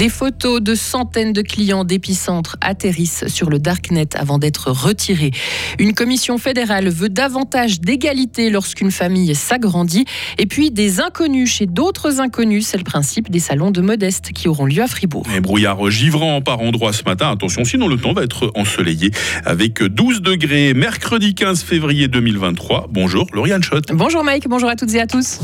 Des 0.00 0.08
photos 0.08 0.62
de 0.62 0.74
centaines 0.74 1.34
de 1.34 1.42
clients 1.42 1.84
d'épicentre 1.84 2.56
atterrissent 2.62 3.26
sur 3.26 3.50
le 3.50 3.58
Darknet 3.58 4.16
avant 4.16 4.38
d'être 4.38 4.70
retirées. 4.70 5.30
Une 5.78 5.92
commission 5.92 6.38
fédérale 6.38 6.88
veut 6.88 7.10
davantage 7.10 7.82
d'égalité 7.82 8.48
lorsqu'une 8.48 8.92
famille 8.92 9.34
s'agrandit. 9.34 10.06
Et 10.38 10.46
puis 10.46 10.70
des 10.70 11.00
inconnus 11.00 11.50
chez 11.50 11.66
d'autres 11.66 12.18
inconnus, 12.22 12.66
c'est 12.66 12.78
le 12.78 12.84
principe 12.84 13.30
des 13.30 13.40
salons 13.40 13.70
de 13.70 13.82
modeste 13.82 14.32
qui 14.32 14.48
auront 14.48 14.64
lieu 14.64 14.82
à 14.82 14.86
Fribourg. 14.86 15.26
Un 15.36 15.42
brouillard 15.42 15.90
givrant 15.90 16.40
par 16.40 16.60
endroits 16.60 16.94
ce 16.94 17.02
matin. 17.04 17.30
Attention, 17.30 17.64
sinon 17.66 17.86
le 17.86 17.98
temps 17.98 18.14
va 18.14 18.22
être 18.22 18.50
ensoleillé 18.54 19.10
avec 19.44 19.82
12 19.82 20.22
degrés 20.22 20.72
mercredi 20.72 21.34
15 21.34 21.62
février 21.62 22.08
2023. 22.08 22.88
Bonjour, 22.90 23.26
Lauriane 23.34 23.62
Schott. 23.62 23.84
Bonjour 23.92 24.24
Mike, 24.24 24.48
bonjour 24.48 24.70
à 24.70 24.76
toutes 24.76 24.94
et 24.94 25.00
à 25.02 25.06
tous. 25.06 25.40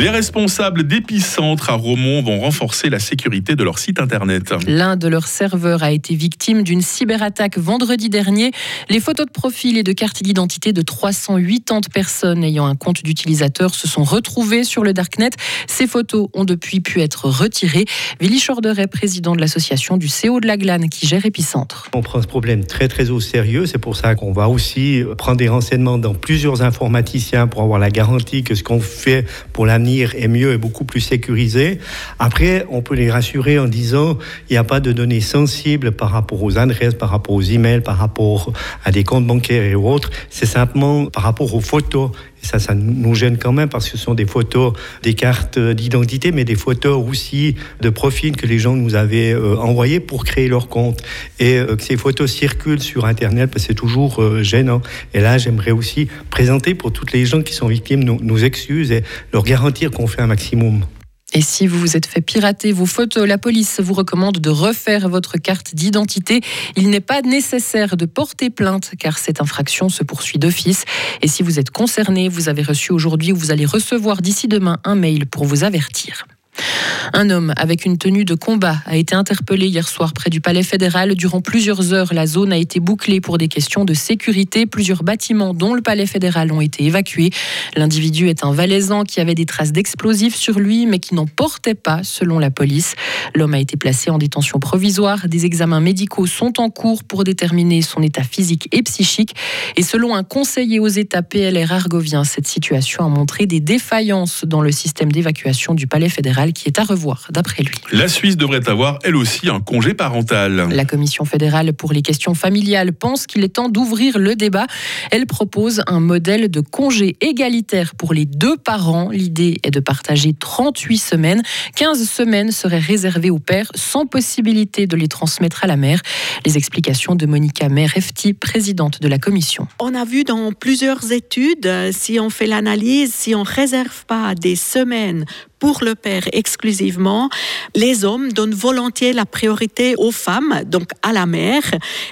Les 0.00 0.08
responsables 0.08 0.84
d'épicentre 0.84 1.68
à 1.68 1.74
Romont 1.74 2.22
vont 2.22 2.40
renforcer 2.40 2.88
la 2.88 2.98
sécurité 2.98 3.54
de 3.54 3.62
leur 3.62 3.78
site 3.78 4.00
internet. 4.00 4.54
L'un 4.66 4.96
de 4.96 5.06
leurs 5.08 5.26
serveurs 5.26 5.82
a 5.82 5.92
été 5.92 6.14
victime 6.14 6.62
d'une 6.62 6.80
cyberattaque 6.80 7.58
vendredi 7.58 8.08
dernier. 8.08 8.50
Les 8.88 8.98
photos 8.98 9.26
de 9.26 9.30
profil 9.30 9.76
et 9.76 9.82
de 9.82 9.92
carte 9.92 10.22
d'identité 10.22 10.72
de 10.72 10.80
380 10.80 11.80
personnes 11.92 12.42
ayant 12.44 12.64
un 12.64 12.76
compte 12.76 13.02
d'utilisateur 13.02 13.74
se 13.74 13.86
sont 13.86 14.02
retrouvées 14.02 14.64
sur 14.64 14.84
le 14.84 14.94
Darknet. 14.94 15.32
Ces 15.66 15.86
photos 15.86 16.28
ont 16.32 16.46
depuis 16.46 16.80
pu 16.80 17.02
être 17.02 17.28
retirées. 17.28 17.84
Willy 18.22 18.40
Chorderet, 18.40 18.86
président 18.86 19.36
de 19.36 19.40
l'association 19.42 19.98
du 19.98 20.08
CO 20.08 20.40
de 20.40 20.46
la 20.46 20.56
Glane 20.56 20.88
qui 20.88 21.06
gère 21.06 21.26
Épicentre. 21.26 21.90
On 21.92 22.00
prend 22.00 22.22
ce 22.22 22.26
problème 22.26 22.64
très 22.64 22.88
très 22.88 23.10
au 23.10 23.20
sérieux. 23.20 23.66
C'est 23.66 23.76
pour 23.76 23.96
ça 23.96 24.14
qu'on 24.14 24.32
va 24.32 24.48
aussi 24.48 25.04
prendre 25.18 25.36
des 25.36 25.50
renseignements 25.50 25.98
dans 25.98 26.14
plusieurs 26.14 26.62
informaticiens 26.62 27.48
pour 27.48 27.60
avoir 27.60 27.78
la 27.78 27.90
garantie 27.90 28.44
que 28.44 28.54
ce 28.54 28.62
qu'on 28.62 28.80
fait 28.80 29.26
pour 29.52 29.66
est 29.98 30.28
mieux 30.28 30.52
et 30.52 30.58
beaucoup 30.58 30.84
plus 30.84 31.00
sécurisé. 31.00 31.78
Après, 32.18 32.66
on 32.70 32.82
peut 32.82 32.94
les 32.94 33.10
rassurer 33.10 33.58
en 33.58 33.66
disant 33.66 34.18
il 34.48 34.52
n'y 34.52 34.58
a 34.58 34.64
pas 34.64 34.80
de 34.80 34.92
données 34.92 35.20
sensibles 35.20 35.92
par 35.92 36.10
rapport 36.10 36.42
aux 36.42 36.58
adresses, 36.58 36.94
par 36.94 37.10
rapport 37.10 37.34
aux 37.34 37.42
emails, 37.42 37.80
par 37.80 37.98
rapport 37.98 38.52
à 38.84 38.90
des 38.90 39.04
comptes 39.04 39.26
bancaires 39.26 39.64
et 39.64 39.74
autres. 39.74 40.10
C'est 40.30 40.46
simplement 40.46 41.06
par 41.06 41.24
rapport 41.24 41.54
aux 41.54 41.60
photos. 41.60 42.10
Et 42.42 42.46
ça, 42.46 42.58
ça 42.58 42.74
nous 42.74 43.14
gêne 43.14 43.38
quand 43.38 43.52
même 43.52 43.68
parce 43.68 43.88
que 43.88 43.96
ce 43.96 44.02
sont 44.02 44.14
des 44.14 44.26
photos, 44.26 44.72
des 45.02 45.14
cartes 45.14 45.58
d'identité, 45.58 46.32
mais 46.32 46.44
des 46.44 46.54
photos 46.54 47.04
aussi 47.06 47.56
de 47.80 47.90
profils 47.90 48.36
que 48.36 48.46
les 48.46 48.58
gens 48.58 48.76
nous 48.76 48.94
avaient 48.94 49.32
euh, 49.32 49.56
envoyés 49.56 50.00
pour 50.00 50.24
créer 50.24 50.48
leur 50.48 50.68
compte. 50.68 51.02
Et 51.38 51.58
euh, 51.58 51.76
que 51.76 51.82
ces 51.82 51.96
photos 51.96 52.30
circulent 52.30 52.82
sur 52.82 53.04
Internet, 53.04 53.52
c'est 53.56 53.74
toujours 53.74 54.22
euh, 54.22 54.42
gênant. 54.42 54.82
Et 55.14 55.20
là, 55.20 55.38
j'aimerais 55.38 55.72
aussi 55.72 56.08
présenter 56.30 56.74
pour 56.74 56.92
toutes 56.92 57.12
les 57.12 57.26
gens 57.26 57.42
qui 57.42 57.52
sont 57.52 57.68
victimes 57.68 58.04
nos, 58.04 58.18
nos 58.20 58.38
excuses 58.38 58.92
et 58.92 59.02
leur 59.32 59.42
garantir 59.42 59.90
qu'on 59.90 60.06
fait 60.06 60.22
un 60.22 60.26
maximum. 60.26 60.84
Et 61.32 61.42
si 61.42 61.66
vous 61.66 61.78
vous 61.78 61.96
êtes 61.96 62.06
fait 62.06 62.20
pirater 62.20 62.72
vos 62.72 62.86
photos, 62.86 63.26
la 63.26 63.38
police 63.38 63.80
vous 63.80 63.94
recommande 63.94 64.38
de 64.38 64.50
refaire 64.50 65.08
votre 65.08 65.38
carte 65.38 65.74
d'identité. 65.74 66.40
Il 66.76 66.90
n'est 66.90 67.00
pas 67.00 67.22
nécessaire 67.22 67.96
de 67.96 68.04
porter 68.04 68.50
plainte 68.50 68.92
car 68.98 69.18
cette 69.18 69.40
infraction 69.40 69.88
se 69.88 70.02
poursuit 70.02 70.38
d'office. 70.38 70.84
Et 71.22 71.28
si 71.28 71.42
vous 71.42 71.58
êtes 71.58 71.70
concerné, 71.70 72.28
vous 72.28 72.48
avez 72.48 72.62
reçu 72.62 72.92
aujourd'hui 72.92 73.32
ou 73.32 73.36
vous 73.36 73.50
allez 73.52 73.66
recevoir 73.66 74.22
d'ici 74.22 74.48
demain 74.48 74.78
un 74.84 74.96
mail 74.96 75.26
pour 75.26 75.44
vous 75.44 75.62
avertir. 75.62 76.26
Un 77.12 77.30
homme 77.30 77.52
avec 77.56 77.84
une 77.84 77.98
tenue 77.98 78.24
de 78.24 78.34
combat 78.34 78.76
a 78.86 78.96
été 78.96 79.14
interpellé 79.14 79.66
hier 79.66 79.88
soir 79.88 80.12
près 80.12 80.30
du 80.30 80.40
Palais 80.40 80.62
fédéral. 80.62 81.14
Durant 81.14 81.40
plusieurs 81.40 81.92
heures, 81.92 82.14
la 82.14 82.26
zone 82.26 82.52
a 82.52 82.56
été 82.56 82.80
bouclée 82.80 83.20
pour 83.20 83.38
des 83.38 83.48
questions 83.48 83.84
de 83.84 83.94
sécurité. 83.94 84.66
Plusieurs 84.66 85.02
bâtiments, 85.02 85.54
dont 85.54 85.74
le 85.74 85.82
Palais 85.82 86.06
fédéral, 86.06 86.52
ont 86.52 86.60
été 86.60 86.84
évacués. 86.84 87.30
L'individu 87.76 88.28
est 88.28 88.44
un 88.44 88.52
Valaisan 88.52 89.04
qui 89.04 89.20
avait 89.20 89.34
des 89.34 89.46
traces 89.46 89.72
d'explosifs 89.72 90.36
sur 90.36 90.58
lui, 90.58 90.86
mais 90.86 90.98
qui 90.98 91.14
n'en 91.14 91.26
portait 91.26 91.74
pas, 91.74 92.02
selon 92.02 92.38
la 92.38 92.50
police. 92.50 92.94
L'homme 93.34 93.54
a 93.54 93.58
été 93.58 93.76
placé 93.76 94.10
en 94.10 94.18
détention 94.18 94.58
provisoire. 94.58 95.28
Des 95.28 95.46
examens 95.46 95.80
médicaux 95.80 96.26
sont 96.26 96.60
en 96.60 96.70
cours 96.70 97.04
pour 97.04 97.24
déterminer 97.24 97.82
son 97.82 98.02
état 98.02 98.22
physique 98.22 98.68
et 98.72 98.82
psychique. 98.82 99.34
Et 99.76 99.82
selon 99.82 100.14
un 100.14 100.22
conseiller 100.22 100.78
aux 100.78 100.88
États 100.88 101.22
PLR 101.22 101.72
argovien, 101.72 102.24
cette 102.24 102.46
situation 102.46 103.04
a 103.04 103.08
montré 103.08 103.46
des 103.46 103.60
défaillances 103.60 104.44
dans 104.44 104.60
le 104.60 104.72
système 104.72 105.12
d'évacuation 105.12 105.74
du 105.74 105.86
Palais 105.86 106.08
fédéral 106.08 106.49
qui 106.52 106.68
est 106.68 106.78
à 106.78 106.84
revoir, 106.84 107.28
d'après 107.30 107.62
lui. 107.62 107.74
La 107.92 108.08
Suisse 108.08 108.36
devrait 108.36 108.68
avoir, 108.68 108.98
elle 109.04 109.16
aussi, 109.16 109.48
un 109.48 109.60
congé 109.60 109.94
parental. 109.94 110.68
La 110.70 110.84
Commission 110.84 111.24
fédérale 111.24 111.72
pour 111.72 111.92
les 111.92 112.02
questions 112.02 112.34
familiales 112.34 112.92
pense 112.92 113.26
qu'il 113.26 113.44
est 113.44 113.48
temps 113.48 113.68
d'ouvrir 113.68 114.18
le 114.18 114.36
débat. 114.36 114.66
Elle 115.10 115.26
propose 115.26 115.82
un 115.86 116.00
modèle 116.00 116.50
de 116.50 116.60
congé 116.60 117.16
égalitaire 117.20 117.94
pour 117.94 118.14
les 118.14 118.24
deux 118.24 118.56
parents. 118.56 119.10
L'idée 119.10 119.58
est 119.62 119.70
de 119.70 119.80
partager 119.80 120.32
38 120.32 120.98
semaines. 120.98 121.42
15 121.76 122.08
semaines 122.08 122.52
seraient 122.52 122.78
réservées 122.78 123.30
au 123.30 123.38
père 123.38 123.70
sans 123.74 124.06
possibilité 124.06 124.86
de 124.86 124.96
les 124.96 125.08
transmettre 125.08 125.64
à 125.64 125.66
la 125.66 125.76
mère. 125.76 126.00
Les 126.44 126.56
explications 126.56 127.14
de 127.14 127.26
Monica 127.26 127.68
Merefti, 127.68 128.34
présidente 128.34 129.00
de 129.00 129.08
la 129.08 129.18
Commission. 129.18 129.66
On 129.78 129.94
a 129.94 130.04
vu 130.04 130.24
dans 130.24 130.52
plusieurs 130.52 131.12
études, 131.12 131.70
si 131.92 132.18
on 132.20 132.30
fait 132.30 132.46
l'analyse, 132.46 133.12
si 133.14 133.34
on 133.34 133.40
ne 133.40 133.48
réserve 133.48 134.04
pas 134.06 134.34
des 134.34 134.56
semaines 134.56 135.24
pour 135.60 135.84
le 135.84 135.94
père 135.94 136.24
exclusivement, 136.32 137.28
les 137.76 138.04
hommes 138.04 138.32
donnent 138.32 138.54
volontiers 138.54 139.12
la 139.12 139.26
priorité 139.26 139.94
aux 139.96 140.10
femmes, 140.10 140.62
donc 140.64 140.88
à 141.02 141.12
la 141.12 141.26
mère, 141.26 141.62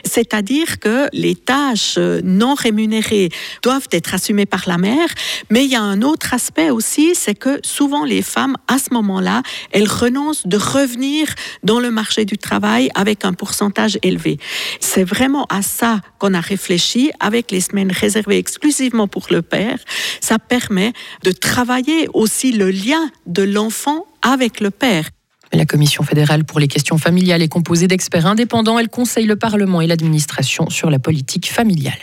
c'est-à-dire 0.04 0.78
que 0.78 1.09
les 1.12 1.34
tâches 1.34 1.98
non 2.22 2.54
rémunérées 2.54 3.31
doivent 3.62 3.88
être 3.91 4.14
assumées 4.14 4.47
par 4.47 4.64
la 4.66 4.78
mère, 4.78 5.08
mais 5.50 5.64
il 5.64 5.70
y 5.70 5.76
a 5.76 5.82
un 5.82 6.03
autre 6.03 6.34
aspect 6.34 6.70
aussi, 6.70 7.14
c'est 7.14 7.34
que 7.34 7.58
souvent 7.62 8.04
les 8.04 8.22
femmes, 8.22 8.56
à 8.69 8.78
ce 8.78 8.92
moment-là, 8.92 9.42
elles 9.72 9.88
renoncent 9.88 10.47
de 10.47 10.58
revenir 10.58 11.28
dans 11.62 11.81
le 11.81 11.91
marché 11.91 12.26
du 12.26 12.37
travail 12.37 12.91
avec 12.94 13.25
un 13.25 13.32
pourcentage 13.32 13.98
élevé. 14.03 14.38
C'est 14.81 15.04
vraiment 15.04 15.47
à 15.48 15.62
ça 15.62 16.00
qu'on 16.19 16.34
a 16.34 16.41
réfléchi 16.41 17.10
avec 17.19 17.50
les 17.50 17.62
semaines 17.62 17.92
réservées 17.92 18.37
exclusivement 18.37 19.08
pour 19.08 19.26
le 19.31 19.41
père. 19.41 19.78
Ça 20.20 20.38
permet 20.38 20.92
de 21.22 21.32
travailler 21.32 22.08
aussi 22.12 22.53
le 22.53 22.70
lien 22.70 23.10
l'enfant 23.43 24.04
avec 24.22 24.60
le 24.60 24.71
père. 24.71 25.10
La 25.53 25.65
Commission 25.65 26.04
fédérale 26.04 26.44
pour 26.44 26.60
les 26.60 26.69
questions 26.69 26.99
familiales 26.99 27.43
est 27.43 27.49
composée 27.49 27.88
d'experts 27.88 28.26
indépendants. 28.26 28.78
Elle 28.78 28.88
conseille 28.88 29.26
le 29.26 29.37
Parlement 29.37 29.81
et 29.81 29.87
l'administration 29.87 30.69
sur 30.69 30.91
la 30.91 30.99
politique 30.99 31.50
familiale. 31.50 31.99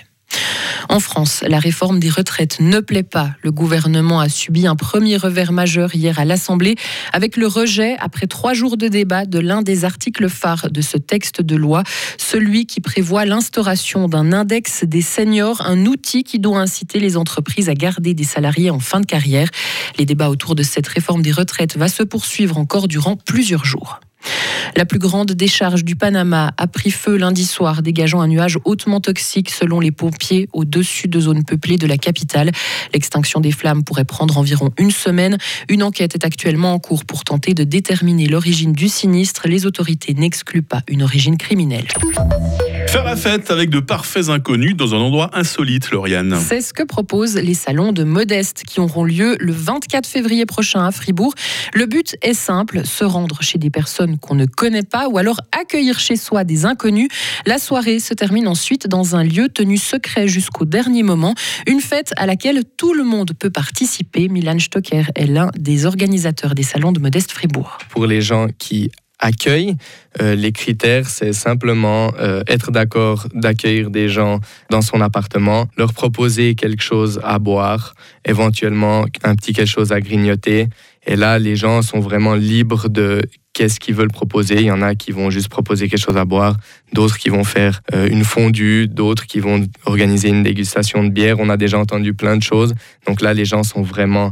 En 0.90 1.00
France, 1.00 1.44
la 1.47 1.59
réforme 1.59 2.00
des 2.00 2.09
retraites 2.09 2.59
ne 2.59 2.79
plaît 2.79 3.03
pas. 3.03 3.31
Le 3.41 3.51
gouvernement 3.51 4.19
a 4.19 4.29
subi 4.29 4.68
un 4.68 4.75
premier 4.75 5.18
revers 5.18 5.51
majeur 5.51 5.96
hier 5.96 6.19
à 6.19 6.25
l'Assemblée 6.25 6.75
avec 7.13 7.38
le 7.38 7.47
rejet, 7.47 7.96
après 8.00 8.28
trois 8.28 8.53
jours 8.53 8.78
de 8.78 8.88
débat, 8.88 9.25
de 9.25 9.40
l'un 9.40 9.62
des 9.62 9.85
articles 9.85 10.29
phares 10.29 10.69
de 10.69 10.81
ce 10.81 10.97
texte 10.97 11.41
de 11.41 11.56
loi, 11.56 11.84
celui 12.18 12.66
qui 12.66 12.81
prévoit 12.81 13.25
l'instauration 13.25 14.07
d'un 14.07 14.31
index 14.31 14.84
des 14.84 15.01
seniors, 15.01 15.62
un 15.62 15.85
outil 15.85 16.23
qui 16.23 16.40
doit 16.40 16.59
inciter 16.59 17.00
les 17.00 17.17
entreprises 17.17 17.69
à 17.69 17.73
garder 17.73 18.13
des 18.13 18.23
salariés 18.23 18.69
en 18.69 18.79
fin 18.79 19.00
de 19.00 19.06
carrière. 19.06 19.50
Les 19.97 20.06
débats 20.06 20.29
autour 20.29 20.56
de 20.56 20.63
cette 20.63 20.88
réforme 20.88 21.22
des 21.22 21.31
retraites 21.31 21.78
va 21.78 21.88
se 21.88 22.03
poursuivre 22.03 22.57
encore 22.57 22.88
durant 22.88 23.16
plusieurs 23.16 23.66
jours. 23.66 24.00
La 24.75 24.86
plus 24.86 25.00
grande 25.00 25.31
décharge 25.31 25.84
du 25.84 25.96
Panama 25.96 26.53
a 26.58 26.68
pris 26.68 26.91
feu 26.91 27.18
lundi 27.18 27.46
soir, 27.46 27.81
dégageant 27.81 28.22
un 28.22 28.28
nuage 28.28 28.58
hautement 28.66 29.00
toxique 29.00 29.50
selon 29.50 29.80
les 29.80 29.91
pompiers 29.91 30.50
au-dessus 30.53 31.08
de 31.08 31.19
zones 31.19 31.44
peuplées 31.44 31.78
de 31.78 31.88
la 31.88 31.97
capitale. 31.97 32.52
L'extinction 32.94 33.40
des 33.40 33.52
flammes 33.52 33.84
pourrait 33.84 34.06
prendre 34.06 34.38
environ 34.38 34.72
une 34.78 34.91
semaine. 34.91 35.38
Une 35.69 35.84
enquête 35.84 36.16
est 36.16 36.25
actuellement 36.25 36.74
en 36.74 36.80
cours 36.80 37.06
pour 37.06 37.24
tenter 37.24 37.53
de 37.53 37.64
déterminer 37.64 38.28
l'origine 38.28 38.74
du 38.74 38.90
sinistre. 38.90 39.47
Les 39.47 39.66
autorités 39.66 40.14
n'excluent 40.14 40.62
pas 40.62 40.81
une 40.88 41.03
origine 41.03 41.38
criminelle. 41.38 41.88
Faire 42.95 43.03
la 43.03 43.17
fête 43.17 43.51
avec 43.51 43.69
de 43.69 43.81
parfaits 43.81 44.29
inconnus 44.29 44.73
dans 44.78 44.95
un 44.95 45.00
endroit 45.00 45.29
insolite, 45.33 45.91
Lauriane. 45.91 46.40
C'est 46.40 46.61
ce 46.61 46.73
que 46.73 46.81
proposent 46.81 47.35
les 47.35 47.53
salons 47.53 47.91
de 47.91 48.05
Modeste 48.05 48.64
qui 48.66 48.79
auront 48.79 49.03
lieu 49.03 49.35
le 49.37 49.52
24 49.52 50.08
février 50.08 50.46
prochain 50.46 50.85
à 50.85 50.91
Fribourg. 50.91 51.34
Le 51.73 51.87
but 51.87 52.16
est 52.22 52.34
simple, 52.34 52.85
se 52.85 53.03
rendre 53.03 53.41
chez 53.41 53.58
des 53.58 53.70
personnes 53.70 54.17
qu'on 54.17 54.35
ne 54.35 54.46
connaît 54.46 54.81
pas 54.81 55.09
ou 55.09 55.17
alors 55.17 55.41
accueillir 55.52 55.99
chez 55.99 56.16
soi 56.16 56.46
des 56.46 56.64
inconnus. 56.64 57.09
La 57.46 57.59
soirée 57.59 57.99
se 57.99 58.14
termine 58.14 58.47
ensuite 58.47 58.87
dans 58.87 59.17
un 59.17 59.25
lieu 59.25 59.49
tenu 59.49 59.75
secret 59.75 60.29
jusqu'au 60.29 60.64
dernier 60.64 61.03
moment. 61.03 61.35
Une 61.67 61.81
fête 61.81 62.14
à 62.16 62.25
laquelle 62.25 62.64
tout 62.78 62.93
le 62.93 63.03
monde 63.03 63.34
peut 63.37 63.49
participer. 63.49 64.29
Milan 64.29 64.58
Stocker 64.58 65.03
est 65.16 65.28
l'un 65.28 65.52
des 65.58 65.85
organisateurs 65.85 66.55
des 66.55 66.64
salons 66.64 66.93
de 66.93 67.02
Modeste 67.02 67.34
Fribourg. 67.34 67.78
Pour 67.90 68.05
les 68.05 68.22
gens 68.22 68.47
qui 68.58 68.90
accueil. 69.20 69.76
Euh, 70.22 70.35
les 70.35 70.52
critères, 70.52 71.09
c'est 71.09 71.34
simplement 71.34 72.12
euh, 72.20 72.44
être 72.47 72.72
d'accord 72.72 73.28
d'accueillir 73.34 73.90
des 73.90 74.09
gens 74.09 74.40
dans 74.70 74.82
son 74.82 75.02
appartement, 75.02 75.67
leur 75.78 75.94
proposer 75.94 76.56
quelque 76.56 76.84
chose 76.84 77.20
à 77.23 77.40
boire, 77.40 77.96
éventuellement 78.26 79.06
un 79.23 79.35
petit 79.35 79.53
quelque 79.53 79.70
chose 79.70 79.91
à 79.91 80.00
grignoter. 80.00 80.67
Et 81.08 81.16
là, 81.16 81.38
les 81.38 81.56
gens 81.56 81.82
sont 81.82 82.00
vraiment 82.00 82.34
libres 82.34 82.90
de 82.90 83.22
qu'est-ce 83.53 83.79
qu'ils 83.79 83.96
veulent 83.96 84.12
proposer. 84.12 84.56
Il 84.56 84.66
y 84.66 84.72
en 84.72 84.82
a 84.82 84.96
qui 84.96 85.12
vont 85.12 85.29
juste 85.29 85.50
proposer 85.50 85.88
quelque 85.88 86.02
chose 86.02 86.18
à 86.18 86.26
boire, 86.26 86.58
d'autres 86.94 87.18
qui 87.18 87.29
vont 87.29 87.44
faire 87.44 87.82
euh, 87.94 88.08
une 88.09 88.23
fondue, 88.23 88.88
d'autres 88.88 89.28
qui 89.28 89.40
vont 89.40 89.66
organiser 89.85 90.29
une 90.29 90.44
dégustation 90.44 91.03
de 91.03 91.09
bière. 91.09 91.40
On 91.40 91.50
a 91.50 91.58
déjà 91.58 91.78
entendu 91.78 92.14
plein 92.14 92.38
de 92.38 92.44
choses. 92.44 92.73
Donc 93.06 93.22
là, 93.22 93.34
les 93.34 93.46
gens 93.46 93.64
sont 93.64 93.84
vraiment 93.84 94.32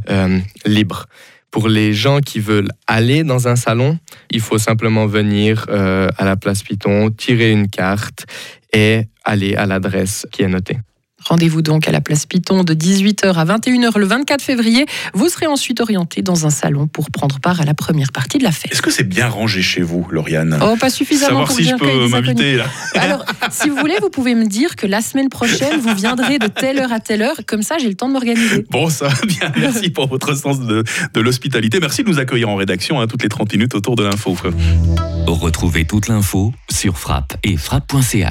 libres. 0.65 1.05
Pour 1.53 1.67
les 1.67 1.93
gens 1.93 2.19
qui 2.19 2.39
veulent 2.39 2.71
aller 2.87 3.23
dans 3.23 3.47
un 3.47 3.55
salon, 3.55 3.99
il 4.31 4.41
faut 4.41 4.57
simplement 4.57 5.05
venir 5.05 5.67
euh, 5.69 6.09
à 6.17 6.25
la 6.25 6.35
place 6.35 6.63
Python, 6.63 7.11
tirer 7.11 7.51
une 7.51 7.69
carte 7.69 8.25
et 8.73 9.03
aller 9.23 9.53
à 9.53 9.67
l'adresse 9.67 10.25
qui 10.31 10.41
est 10.41 10.47
notée. 10.47 10.79
Rendez-vous 11.25 11.61
donc 11.61 11.87
à 11.87 11.91
la 11.91 12.01
place 12.01 12.25
Python 12.25 12.63
de 12.63 12.73
18h 12.73 13.33
à 13.33 13.45
21h 13.45 13.97
le 13.97 14.05
24 14.05 14.41
février. 14.41 14.85
Vous 15.13 15.29
serez 15.29 15.47
ensuite 15.47 15.81
orienté 15.81 16.21
dans 16.21 16.45
un 16.45 16.49
salon 16.49 16.87
pour 16.87 17.11
prendre 17.11 17.39
part 17.39 17.61
à 17.61 17.65
la 17.65 17.73
première 17.73 18.11
partie 18.11 18.37
de 18.37 18.43
la 18.43 18.51
fête. 18.51 18.71
Est-ce 18.71 18.81
que 18.81 18.91
c'est 18.91 19.07
bien 19.07 19.27
rangé 19.27 19.61
chez 19.61 19.81
vous, 19.81 20.05
Lauriane? 20.09 20.59
Oh, 20.61 20.75
pas 20.75 20.89
suffisamment 20.89 21.45
Savoir 21.45 21.47
pour 21.47 21.55
si 21.55 21.63
je 21.63 21.75
peux 21.75 22.07
m'inviter 22.07 22.55
là. 22.57 22.65
Alors, 22.95 23.25
si 23.51 23.69
vous 23.69 23.77
voulez, 23.77 23.97
vous 24.01 24.09
pouvez 24.09 24.35
me 24.35 24.45
dire 24.45 24.75
que 24.75 24.87
la 24.87 25.01
semaine 25.01 25.29
prochaine, 25.29 25.79
vous 25.79 25.93
viendrez 25.95 26.39
de 26.39 26.47
telle 26.47 26.79
heure 26.79 26.93
à 26.93 26.99
telle 26.99 27.21
heure. 27.21 27.37
Comme 27.47 27.63
ça, 27.63 27.77
j'ai 27.77 27.87
le 27.87 27.95
temps 27.95 28.07
de 28.07 28.13
m'organiser. 28.13 28.65
Bon, 28.69 28.89
ça 28.89 29.07
va 29.07 29.15
bien. 29.27 29.51
Merci 29.57 29.89
pour 29.89 30.07
votre 30.07 30.35
sens 30.35 30.59
de, 30.59 30.83
de 31.13 31.21
l'hospitalité. 31.21 31.79
Merci 31.79 32.03
de 32.03 32.09
nous 32.09 32.19
accueillir 32.19 32.49
en 32.49 32.55
rédaction 32.55 32.99
hein, 32.99 33.07
toutes 33.07 33.23
les 33.23 33.29
30 33.29 33.53
minutes 33.53 33.75
autour 33.75 33.95
de 33.95 34.03
l'info. 34.03 34.35
Retrouvez 35.27 35.85
toute 35.85 36.07
l'info 36.07 36.53
sur 36.69 36.97
frappe 36.97 37.37
et 37.43 37.57
frappe.ch. 37.57 38.21